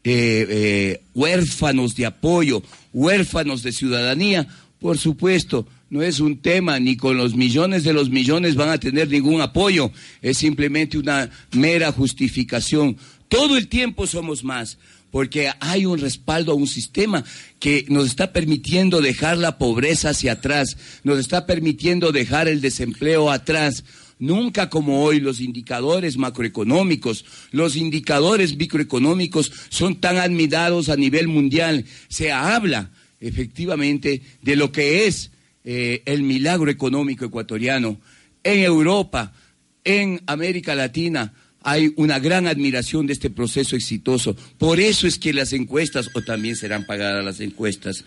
eh, 0.05 0.47
eh, 0.49 1.03
huérfanos 1.13 1.95
de 1.95 2.05
apoyo, 2.05 2.61
huérfanos 2.93 3.63
de 3.63 3.71
ciudadanía, 3.71 4.47
por 4.79 4.97
supuesto, 4.97 5.67
no 5.89 6.01
es 6.01 6.19
un 6.19 6.41
tema, 6.41 6.79
ni 6.79 6.97
con 6.97 7.17
los 7.17 7.35
millones 7.35 7.83
de 7.83 7.93
los 7.93 8.09
millones 8.09 8.55
van 8.55 8.69
a 8.69 8.79
tener 8.79 9.09
ningún 9.09 9.41
apoyo, 9.41 9.91
es 10.21 10.37
simplemente 10.37 10.97
una 10.97 11.29
mera 11.51 11.91
justificación. 11.91 12.97
Todo 13.27 13.57
el 13.57 13.67
tiempo 13.67 14.07
somos 14.07 14.43
más, 14.43 14.77
porque 15.11 15.51
hay 15.59 15.85
un 15.85 15.99
respaldo 15.99 16.51
a 16.51 16.55
un 16.55 16.67
sistema 16.67 17.23
que 17.59 17.85
nos 17.87 18.07
está 18.07 18.33
permitiendo 18.33 18.99
dejar 18.99 19.37
la 19.37 19.57
pobreza 19.57 20.09
hacia 20.09 20.33
atrás, 20.33 20.75
nos 21.03 21.19
está 21.19 21.45
permitiendo 21.45 22.11
dejar 22.11 22.47
el 22.47 22.59
desempleo 22.59 23.29
atrás. 23.29 23.83
Nunca 24.19 24.69
como 24.69 25.03
hoy 25.03 25.19
los 25.19 25.41
indicadores 25.41 26.17
macroeconómicos, 26.17 27.25
los 27.51 27.75
indicadores 27.75 28.55
microeconómicos 28.55 29.51
son 29.69 29.99
tan 29.99 30.17
admirados 30.17 30.89
a 30.89 30.95
nivel 30.95 31.27
mundial. 31.27 31.85
Se 32.07 32.31
habla 32.31 32.91
efectivamente 33.19 34.21
de 34.41 34.55
lo 34.55 34.71
que 34.71 35.07
es 35.07 35.31
eh, 35.63 36.03
el 36.05 36.23
milagro 36.23 36.69
económico 36.69 37.25
ecuatoriano. 37.25 37.99
En 38.43 38.59
Europa, 38.59 39.33
en 39.83 40.21
América 40.25 40.75
Latina, 40.75 41.33
hay 41.63 41.93
una 41.95 42.19
gran 42.19 42.47
admiración 42.47 43.07
de 43.07 43.13
este 43.13 43.29
proceso 43.29 43.75
exitoso. 43.75 44.35
Por 44.57 44.79
eso 44.79 45.07
es 45.07 45.17
que 45.17 45.33
las 45.33 45.53
encuestas, 45.53 46.09
o 46.13 46.21
también 46.21 46.55
serán 46.57 46.85
pagadas 46.85 47.23
las 47.23 47.39
encuestas, 47.39 48.03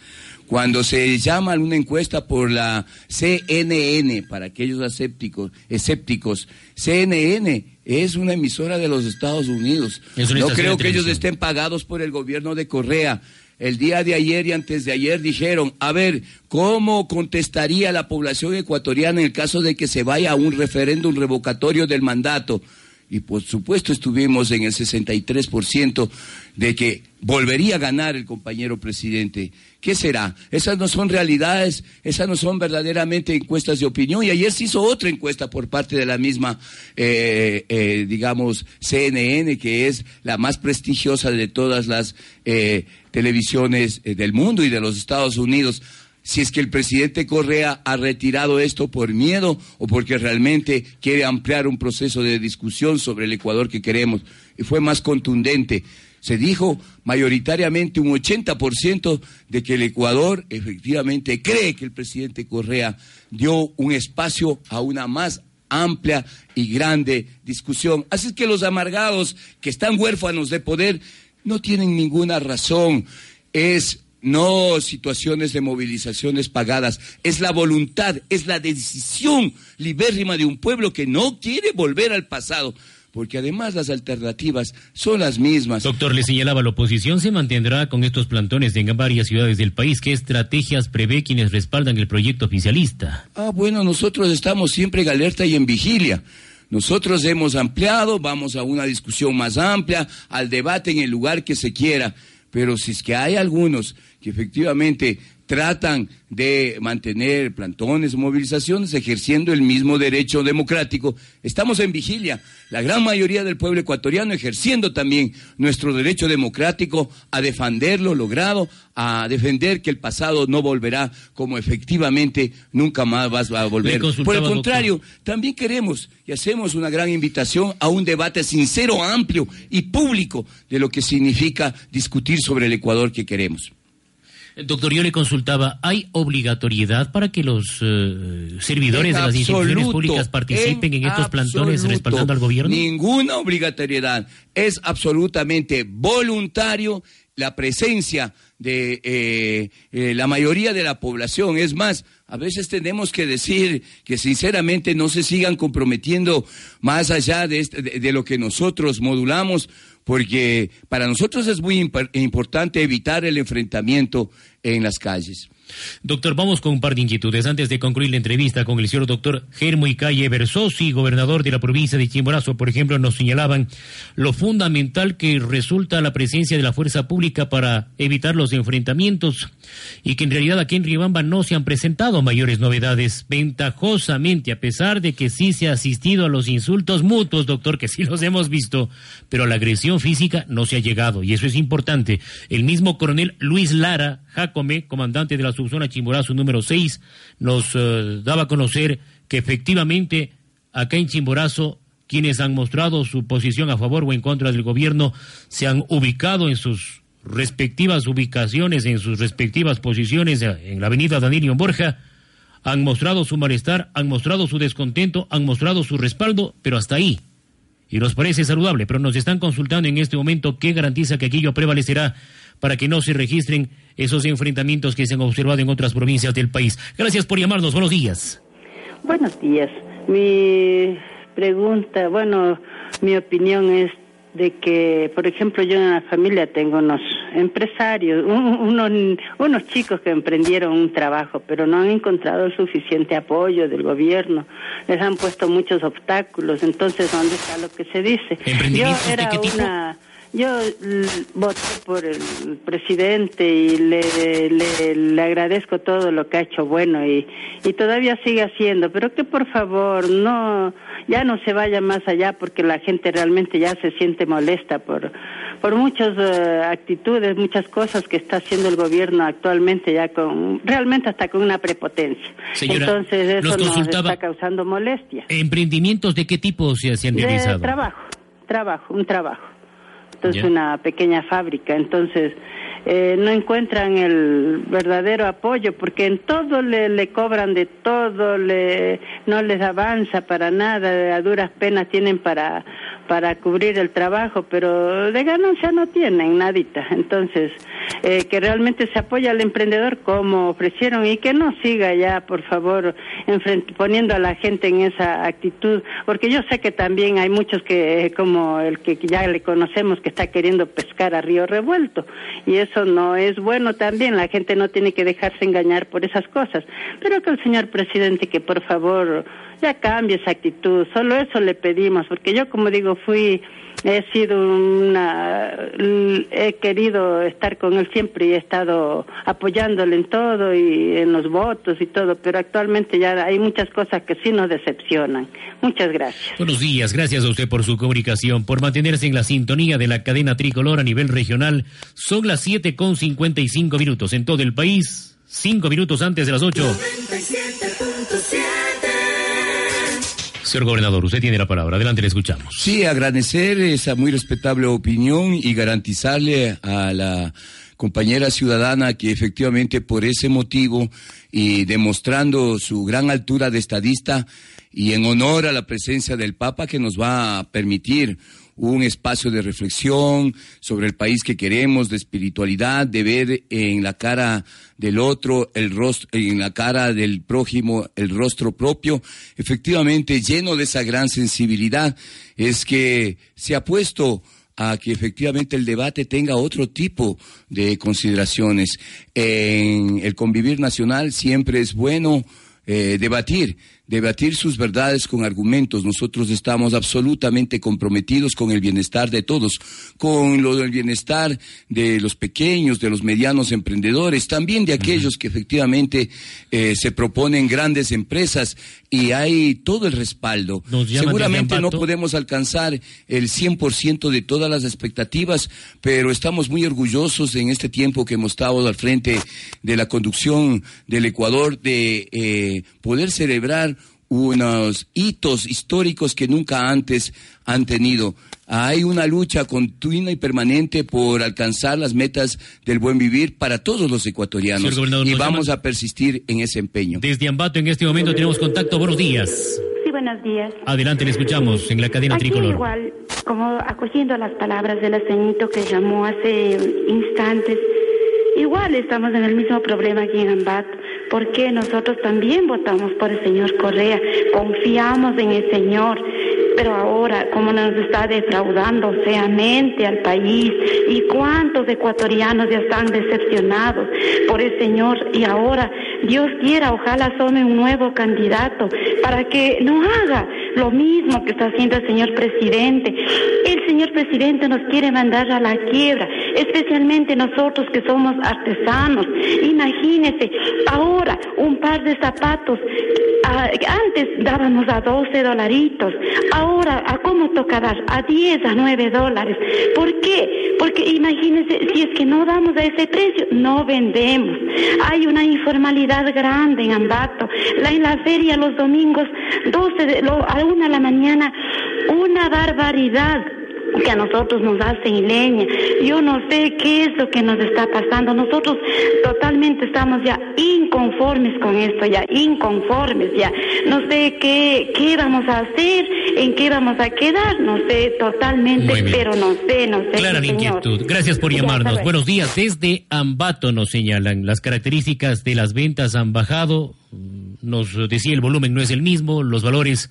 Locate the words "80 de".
58.09-59.63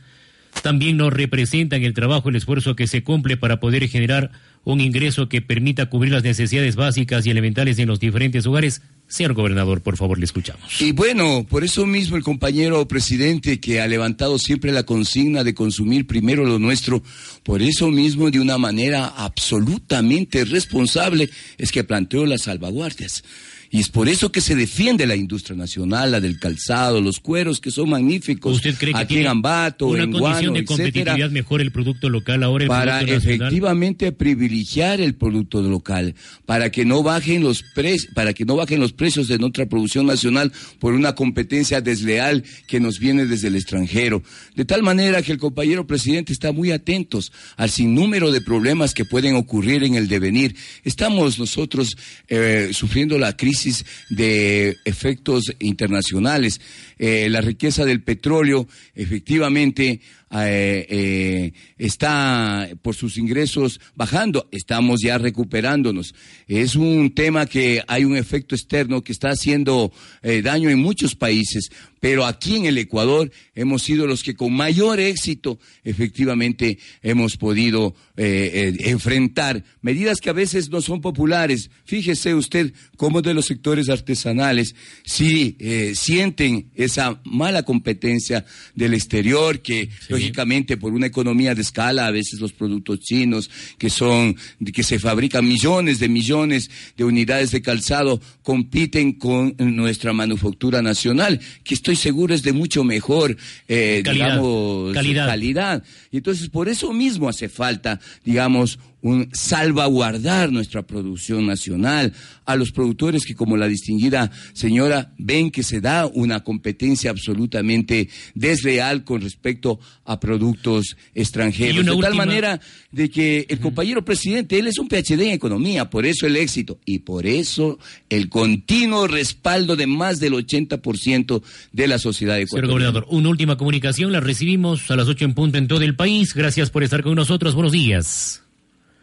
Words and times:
también 0.62 0.98
nos 0.98 1.14
representan 1.14 1.84
el 1.84 1.94
trabajo, 1.94 2.30
el 2.30 2.36
esfuerzo 2.36 2.76
que 2.76 2.88
se 2.88 3.04
cumple 3.04 3.38
para 3.38 3.60
poder 3.60 3.88
generar 3.88 4.32
un 4.64 4.82
ingreso 4.82 5.30
que 5.30 5.42
permita 5.42 5.86
cubrir 5.86 6.12
las 6.12 6.24
necesidades 6.24 6.76
básicas 6.76 7.26
y 7.26 7.30
elementales 7.30 7.78
en 7.80 7.88
los 7.88 8.00
diferentes 8.00 8.46
hogares. 8.48 8.82
Señor 9.08 9.34
gobernador, 9.34 9.82
por 9.82 9.96
favor, 9.98 10.18
le 10.18 10.26
escuchamos. 10.26 10.82
Y 10.82 10.92
bueno, 10.92 11.46
por 11.48 11.64
eso 11.64 11.86
mismo 11.86 12.18
el 12.18 12.24
compañero 12.24 12.88
presidente 12.88 13.60
que 13.60 13.80
ha 13.80 13.88
levantado 13.88 14.40
siempre 14.40 14.72
la 14.72 14.84
consigna 14.84 15.44
de 15.44 15.54
consumir 15.54 16.08
primero 16.08 16.44
lo 16.44 16.58
nuestro, 16.58 17.04
por 17.44 17.62
eso 17.62 17.92
mismo 17.92 18.32
de 18.32 18.40
una 18.40 18.58
manera 18.58 19.06
absolutamente 19.06 20.44
responsable 20.46 21.30
es 21.60 21.72
que 21.72 21.84
planteó 21.84 22.26
las 22.26 22.44
salvaguardias. 22.44 23.24
Y 23.72 23.80
es 23.80 23.90
por 23.90 24.08
eso 24.08 24.32
que 24.32 24.42
se 24.42 24.56
defiende 24.56 25.06
la 25.06 25.16
industria 25.16 25.56
nacional, 25.56 26.12
la 26.12 26.20
del 26.20 26.40
calzado, 26.40 27.02
los 27.02 27.20
cueros, 27.20 27.60
que 27.60 27.72
son 27.72 27.90
magníficos. 27.90 28.56
¿Usted 28.56 28.76
cree 28.76 28.94
que 28.94 29.00
aquí 29.00 29.08
tiene 29.16 29.24
en 29.24 29.32
Ambato, 29.32 29.88
una 29.88 30.04
en 30.04 30.12
condición 30.12 30.22
Guano, 30.22 30.54
de 30.54 30.60
etcétera, 30.60 30.66
competitividad 30.66 31.30
mejor 31.32 31.62
el 31.62 31.72
producto 31.72 32.10
local 32.10 32.44
ahora 32.44 32.64
el 32.64 32.70
para 32.70 33.02
efectivamente 33.02 34.12
privilegiar 34.12 35.02
el 35.02 35.16
producto 35.16 35.62
local, 35.62 36.16
para 36.46 36.72
que 36.72 36.86
no 36.86 37.04
bajen 37.04 37.44
los 37.44 37.64
precios, 37.74 38.14
para 38.14 38.34
que 38.34 38.46
no 38.46 38.56
bajen 38.56 38.80
los 38.80 38.94
precios 38.94 39.28
de 39.28 39.38
nuestra 39.38 39.66
producción 39.66 40.06
nacional 40.06 40.52
por 40.80 40.94
una 40.94 41.16
competencia 41.16 41.82
desleal 41.82 42.44
que 42.68 42.80
nos 42.80 43.00
viene 43.00 43.26
desde 43.26 43.48
el 43.48 43.56
extranjero. 43.56 44.24
De 44.56 44.66
tal 44.66 44.84
manera 44.84 45.22
que 45.22 45.32
el 45.32 45.38
compañero 45.38 45.88
presidente 45.88 46.34
está 46.34 46.52
muy 46.52 46.72
atentos 46.72 47.32
al 47.58 47.70
sinnúmero 47.70 48.32
de 48.32 48.42
problemas 48.42 48.94
que 48.94 49.06
pueden 49.06 49.36
ocurrir 49.36 49.84
en 49.84 49.96
el 49.96 50.08
devenir. 50.08 50.56
Estamos 50.84 51.40
nosotros 51.40 51.98
eh, 52.28 52.70
sufriendo 52.72 53.18
la 53.18 53.36
crisis 53.36 53.65
de 54.10 54.78
efectos 54.86 55.44
internacionales. 55.60 56.62
Eh, 56.98 57.28
la 57.30 57.42
riqueza 57.42 57.86
del 57.86 58.02
petróleo, 58.02 58.68
efectivamente, 58.96 60.02
eh, 60.44 60.86
eh, 60.90 61.54
está 61.78 62.68
por 62.82 62.96
sus 62.96 63.18
ingresos 63.18 63.80
bajando, 63.96 64.50
estamos 64.52 65.02
ya 65.02 65.18
recuperándonos. 65.18 66.14
Es 66.48 66.76
un 66.76 67.14
tema 67.14 67.46
que 67.46 67.82
hay 67.88 68.04
un 68.06 68.18
efecto 68.18 68.56
externo 68.56 69.02
que 69.02 69.14
está 69.14 69.30
haciendo 69.30 69.94
eh, 70.24 70.42
daño 70.42 70.70
en 70.70 70.80
muchos 70.80 71.16
países, 71.16 71.70
pero 72.00 72.26
aquí 72.26 72.58
en 72.58 72.66
el 72.66 72.78
Ecuador 72.78 73.32
hemos 73.56 73.84
sido 73.84 74.08
los 74.08 74.24
que 74.24 74.36
con 74.36 74.54
mayor 74.54 75.00
éxito 75.00 75.58
efectivamente 75.84 76.78
hemos 77.02 77.38
podido 77.38 77.96
enfrentar 78.18 79.64
medidas 79.82 80.22
que 80.22 80.30
a 80.30 80.34
veces 80.34 80.70
no 80.70 80.82
son 80.82 81.02
populares. 81.02 81.70
Fíjese 81.84 82.34
usted 82.36 82.74
cómo 82.96 83.22
de 83.22 83.34
los 83.34 83.46
sectores 83.46 83.90
artesanales 83.90 84.76
sí 85.04 85.58
sienten 85.96 86.70
esa 86.76 87.20
mala 87.26 87.64
competencia 87.64 88.46
del 88.76 88.94
exterior 88.94 89.62
que 89.62 89.90
lógicamente 90.26 90.78
por 90.78 90.94
una 90.94 91.08
economía 91.08 91.56
de 91.56 91.62
escala 91.62 92.08
a 92.08 92.12
veces 92.12 92.40
los 92.40 92.54
productos 92.54 93.00
chinos 93.00 93.50
que 93.78 93.90
son 93.90 94.36
que 94.74 94.84
se 94.84 95.00
fabrican 95.00 95.48
millones 95.48 96.00
de 96.00 96.10
millones 96.10 96.70
de 96.98 97.04
unidades 97.04 97.52
de 97.52 97.62
calzado 97.62 98.22
compiten 98.44 99.14
con 99.14 99.56
nuestra 99.58 100.14
manufactura 100.14 100.82
nacional 100.82 101.40
que 101.64 101.74
estoy 101.74 101.96
seguro 101.96 102.34
es 102.34 102.44
de 102.44 102.54
mucho 102.54 102.84
mejor 102.84 103.38
eh, 103.68 104.02
Calidad. 104.04 104.26
digamos 104.26 104.94
Calidad. 104.94 105.28
calidad 105.28 105.84
y 106.12 106.18
entonces 106.18 106.50
por 106.50 106.70
eso 106.70 106.94
mismo 106.94 107.30
hace 107.30 107.50
falta 107.50 108.00
digamos 108.24 108.80
un 109.06 109.30
salvaguardar 109.34 110.52
nuestra 110.52 110.82
producción 110.82 111.46
nacional, 111.46 112.12
a 112.44 112.56
los 112.56 112.72
productores 112.72 113.24
que 113.24 113.36
como 113.36 113.56
la 113.56 113.68
distinguida 113.68 114.32
señora 114.54 115.14
ven 115.20 115.52
que 115.52 115.62
se 115.62 115.80
da 115.80 116.08
una 116.08 116.44
competencia 116.44 117.12
absolutamente 117.12 118.10
desleal 118.34 119.04
con 119.04 119.22
respecto 119.22 119.80
a 120.06 120.20
productos 120.20 120.98
extranjeros. 121.14 121.86
De 121.86 122.02
tal 122.02 122.16
manera 122.16 122.60
de 122.92 123.12
que 123.12 123.46
el 123.48 123.60
compañero 123.60 124.04
presidente, 124.04 124.58
él 124.58 124.66
es 124.66 124.80
un 124.80 124.88
PhD 124.88 125.22
en 125.22 125.34
economía, 125.34 125.88
por 125.88 126.08
eso 126.08 126.26
el 126.26 126.36
éxito 126.36 126.80
y 126.84 127.00
por 127.00 127.28
eso 127.28 127.78
el 128.10 128.28
continuo 128.28 129.06
respaldo 129.06 129.76
de 129.76 129.86
más 129.86 130.20
del 130.20 130.34
80% 130.34 131.44
de 131.72 131.88
la 131.88 132.00
sociedad 132.00 132.38
Señor 132.38 132.48
ecuatoriana. 132.48 132.74
gobernador, 132.74 133.06
una 133.10 133.30
última 133.30 133.56
comunicación, 133.56 134.12
la 134.12 134.20
recibimos 134.20 134.90
a 134.90 134.96
las 134.96 135.08
ocho 135.08 135.26
en 135.26 135.36
punto 135.36 135.60
en 135.60 135.68
todo 135.68 135.82
el 135.82 135.96
país. 135.96 136.34
Gracias 136.34 136.72
por 136.72 136.82
estar 136.82 137.04
con 137.04 137.14
nosotros. 137.14 137.54
Buenos 137.54 137.72
días. 137.72 138.45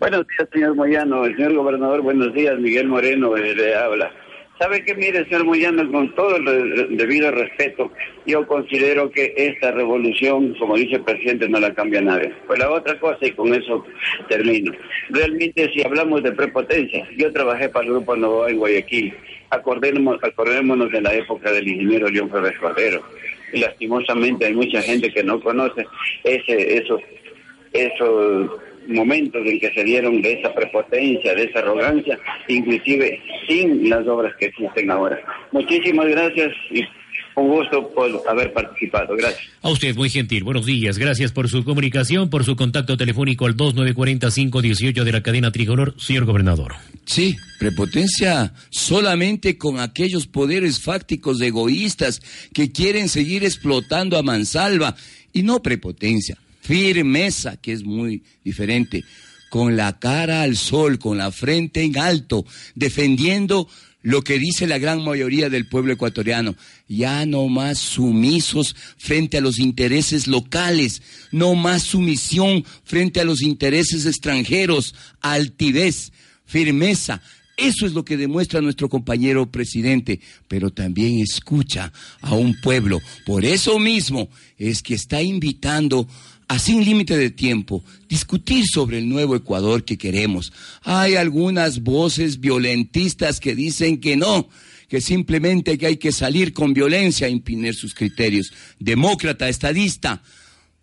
Buenos 0.02 0.26
días, 0.26 0.48
señor 0.52 0.74
Moyano. 0.74 1.24
El 1.24 1.36
señor 1.36 1.54
gobernador, 1.54 2.00
buenos 2.00 2.34
días. 2.34 2.58
Miguel 2.58 2.88
Moreno 2.88 3.36
eh, 3.36 3.54
le 3.54 3.76
habla. 3.76 4.10
¿Sabe 4.58 4.84
qué? 4.84 4.96
Mire, 4.96 5.22
señor 5.26 5.44
Moyano, 5.44 5.88
con 5.92 6.12
todo 6.16 6.34
el 6.38 6.96
debido 6.96 7.30
respeto, 7.30 7.88
yo 8.26 8.44
considero 8.48 9.12
que 9.12 9.32
esta 9.36 9.70
revolución, 9.70 10.56
como 10.58 10.74
dice 10.74 10.96
el 10.96 11.04
presidente, 11.04 11.48
no 11.48 11.60
la 11.60 11.72
cambia 11.72 12.00
nadie. 12.00 12.34
Pues 12.48 12.58
la 12.58 12.72
otra 12.72 12.98
cosa, 12.98 13.24
y 13.24 13.30
con 13.30 13.54
eso 13.54 13.86
termino. 14.28 14.72
Realmente, 15.10 15.70
si 15.72 15.84
hablamos 15.86 16.24
de 16.24 16.32
prepotencia, 16.32 17.06
yo 17.16 17.32
trabajé 17.32 17.68
para 17.68 17.86
el 17.86 17.92
Grupo 17.92 18.16
Novoa 18.16 18.50
en 18.50 18.58
Guayaquil. 18.58 19.14
Acordémonos, 19.50 20.18
acordémonos 20.24 20.90
de 20.90 21.00
la 21.00 21.14
época 21.14 21.52
del 21.52 21.68
ingeniero 21.68 22.08
León 22.08 22.28
Ferrer 22.28 22.58
Cordero. 22.58 23.04
Y 23.52 23.60
lastimosamente 23.60 24.46
hay 24.46 24.54
mucha 24.54 24.82
gente 24.82 25.12
que 25.12 25.22
no 25.22 25.40
conoce 25.40 25.86
ese, 26.24 26.78
esos, 26.78 27.00
esos 27.72 28.50
momentos 28.88 29.42
en 29.46 29.58
que 29.58 29.72
se 29.72 29.84
dieron 29.84 30.22
de 30.22 30.32
esa 30.34 30.54
prepotencia, 30.54 31.34
de 31.34 31.44
esa 31.44 31.60
arrogancia, 31.60 32.18
inclusive 32.48 33.20
sin 33.46 33.88
las 33.88 34.06
obras 34.06 34.34
que 34.38 34.46
existen 34.46 34.90
ahora. 34.90 35.20
Muchísimas 35.52 36.06
gracias 36.08 36.52
y 36.70 36.82
un 37.34 37.48
gusto 37.48 37.88
por 37.94 38.10
haber 38.28 38.52
participado. 38.52 39.16
Gracias. 39.16 39.50
A 39.62 39.70
usted, 39.70 39.94
muy 39.96 40.10
gentil. 40.10 40.44
Buenos 40.44 40.66
días. 40.66 40.98
Gracias 40.98 41.32
por 41.32 41.48
su 41.48 41.64
comunicación, 41.64 42.30
por 42.30 42.44
su 42.44 42.56
contacto 42.56 42.96
telefónico 42.96 43.46
al 43.46 43.56
294518 43.56 45.04
de 45.04 45.12
la 45.12 45.22
cadena 45.22 45.50
Tricolor, 45.50 45.94
señor 45.98 46.24
gobernador. 46.24 46.74
Sí, 47.06 47.36
prepotencia 47.58 48.52
solamente 48.70 49.56
con 49.56 49.80
aquellos 49.80 50.26
poderes 50.26 50.80
fácticos 50.80 51.40
egoístas 51.40 52.20
que 52.52 52.70
quieren 52.70 53.08
seguir 53.08 53.44
explotando 53.44 54.18
a 54.18 54.22
mansalva 54.22 54.94
y 55.32 55.42
no 55.42 55.62
prepotencia 55.62 56.36
firmeza, 56.62 57.56
que 57.58 57.72
es 57.72 57.84
muy 57.84 58.22
diferente, 58.42 59.04
con 59.50 59.76
la 59.76 59.98
cara 59.98 60.42
al 60.42 60.56
sol, 60.56 60.98
con 60.98 61.18
la 61.18 61.30
frente 61.30 61.82
en 61.82 61.98
alto, 61.98 62.46
defendiendo 62.74 63.68
lo 64.00 64.22
que 64.22 64.38
dice 64.38 64.66
la 64.66 64.78
gran 64.78 65.04
mayoría 65.04 65.50
del 65.50 65.68
pueblo 65.68 65.92
ecuatoriano, 65.92 66.56
ya 66.88 67.26
no 67.26 67.48
más 67.48 67.78
sumisos 67.78 68.74
frente 68.96 69.38
a 69.38 69.40
los 69.40 69.58
intereses 69.58 70.26
locales, 70.26 71.02
no 71.30 71.54
más 71.54 71.82
sumisión 71.82 72.64
frente 72.84 73.20
a 73.20 73.24
los 73.24 73.42
intereses 73.42 74.06
extranjeros, 74.06 74.94
altivez, 75.20 76.12
firmeza. 76.46 77.22
Eso 77.56 77.86
es 77.86 77.92
lo 77.92 78.04
que 78.04 78.16
demuestra 78.16 78.60
nuestro 78.60 78.88
compañero 78.88 79.50
presidente, 79.50 80.20
pero 80.48 80.70
también 80.70 81.20
escucha 81.20 81.92
a 82.20 82.34
un 82.34 82.58
pueblo. 82.60 83.00
Por 83.26 83.44
eso 83.44 83.78
mismo 83.78 84.28
es 84.56 84.82
que 84.82 84.94
está 84.94 85.22
invitando 85.22 86.08
a 86.52 86.58
sin 86.58 86.84
límite 86.84 87.16
de 87.16 87.30
tiempo, 87.30 87.82
discutir 88.10 88.66
sobre 88.66 88.98
el 88.98 89.08
nuevo 89.08 89.34
Ecuador 89.34 89.86
que 89.86 89.96
queremos. 89.96 90.52
Hay 90.82 91.14
algunas 91.14 91.82
voces 91.82 92.40
violentistas 92.40 93.40
que 93.40 93.54
dicen 93.54 93.98
que 93.98 94.18
no, 94.18 94.50
que 94.86 95.00
simplemente 95.00 95.78
que 95.78 95.86
hay 95.86 95.96
que 95.96 96.12
salir 96.12 96.52
con 96.52 96.74
violencia 96.74 97.26
a 97.26 97.30
imponer 97.30 97.74
sus 97.74 97.94
criterios. 97.94 98.52
Demócrata, 98.78 99.48
estadista, 99.48 100.22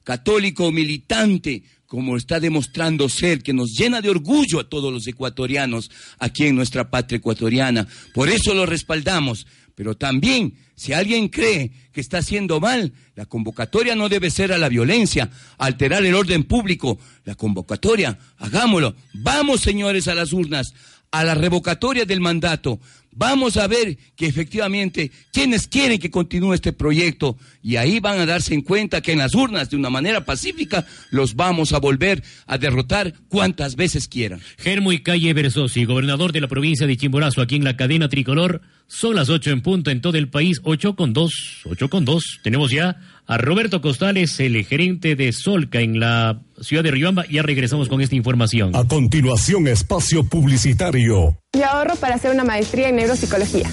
católico, 0.03 0.71
militante, 0.71 1.61
como 1.85 2.17
está 2.17 2.39
demostrando 2.39 3.07
ser, 3.07 3.43
que 3.43 3.53
nos 3.53 3.69
llena 3.77 4.01
de 4.01 4.09
orgullo 4.09 4.59
a 4.59 4.67
todos 4.67 4.91
los 4.91 5.05
ecuatorianos 5.05 5.91
aquí 6.17 6.47
en 6.47 6.55
nuestra 6.55 6.89
patria 6.89 7.17
ecuatoriana. 7.17 7.87
Por 8.15 8.29
eso 8.29 8.55
lo 8.55 8.65
respaldamos. 8.65 9.45
Pero 9.79 9.95
también, 9.95 10.55
si 10.75 10.91
alguien 10.91 11.29
cree 11.29 11.71
que 11.93 12.01
está 12.01 12.17
haciendo 12.17 12.59
mal, 12.59 12.91
la 13.15 13.25
convocatoria 13.25 13.95
no 13.95 14.09
debe 14.09 14.29
ser 14.29 14.51
a 14.51 14.57
la 14.57 14.67
violencia, 14.67 15.29
alterar 15.57 16.03
el 16.03 16.15
orden 16.15 16.43
público. 16.43 16.99
La 17.23 17.35
convocatoria, 17.35 18.19
hagámoslo. 18.39 18.93
Vamos, 19.13 19.61
señores, 19.61 20.09
a 20.09 20.15
las 20.15 20.33
urnas, 20.33 20.73
a 21.11 21.23
la 21.23 21.33
revocatoria 21.33 22.03
del 22.03 22.19
mandato. 22.19 22.81
Vamos 23.11 23.57
a 23.57 23.67
ver 23.67 23.97
que 24.15 24.27
efectivamente 24.27 25.11
quienes 25.33 25.67
quieren 25.67 25.99
que 25.99 26.11
continúe 26.11 26.53
este 26.53 26.73
proyecto 26.73 27.37
y 27.61 27.75
ahí 27.75 27.99
van 27.99 28.19
a 28.19 28.25
darse 28.25 28.53
en 28.53 28.61
cuenta 28.61 29.01
que 29.01 29.11
en 29.11 29.17
las 29.17 29.33
urnas 29.33 29.69
de 29.69 29.77
una 29.77 29.89
manera 29.89 30.25
pacífica 30.25 30.85
los 31.09 31.35
vamos 31.35 31.73
a 31.73 31.79
volver 31.79 32.23
a 32.45 32.57
derrotar 32.57 33.13
cuantas 33.27 33.75
veces 33.75 34.07
quieran. 34.07 34.41
Germo 34.57 34.91
y 34.91 34.99
Calle 34.99 35.33
Versosi, 35.33 35.85
gobernador 35.85 36.31
de 36.31 36.41
la 36.41 36.47
provincia 36.47 36.87
de 36.87 36.97
Chimborazo, 36.97 37.41
aquí 37.41 37.55
en 37.55 37.63
la 37.63 37.75
cadena 37.75 38.09
tricolor, 38.09 38.61
son 38.87 39.15
las 39.15 39.29
ocho 39.29 39.51
en 39.51 39.61
punto 39.61 39.91
en 39.91 40.01
todo 40.01 40.17
el 40.17 40.29
país, 40.29 40.59
ocho 40.63 40.95
con 40.95 41.13
dos, 41.13 41.61
ocho 41.65 41.89
con 41.89 42.05
dos. 42.05 42.39
Tenemos 42.43 42.71
ya 42.71 42.99
a 43.29 43.37
Roberto 43.37 43.79
Costales, 43.79 44.39
el 44.39 44.65
gerente 44.65 45.15
de 45.15 45.31
Solca 45.31 45.81
en 45.81 45.99
la 45.99 46.41
ciudad 46.61 46.81
de 46.83 46.89
Riobamba. 46.89 47.25
Ya 47.29 47.43
regresamos 47.43 47.87
con 47.87 48.01
esta 48.01 48.15
información. 48.15 48.75
A 48.75 48.87
continuación, 48.87 49.67
espacio 49.67 50.23
publicitario. 50.23 51.37
Y 51.53 51.61
ahorro 51.61 51.95
para 51.95 52.15
hacer 52.15 52.31
una 52.31 52.43
maestría 52.43 52.89
en 52.89 52.95
neuropsicología. 52.95 53.69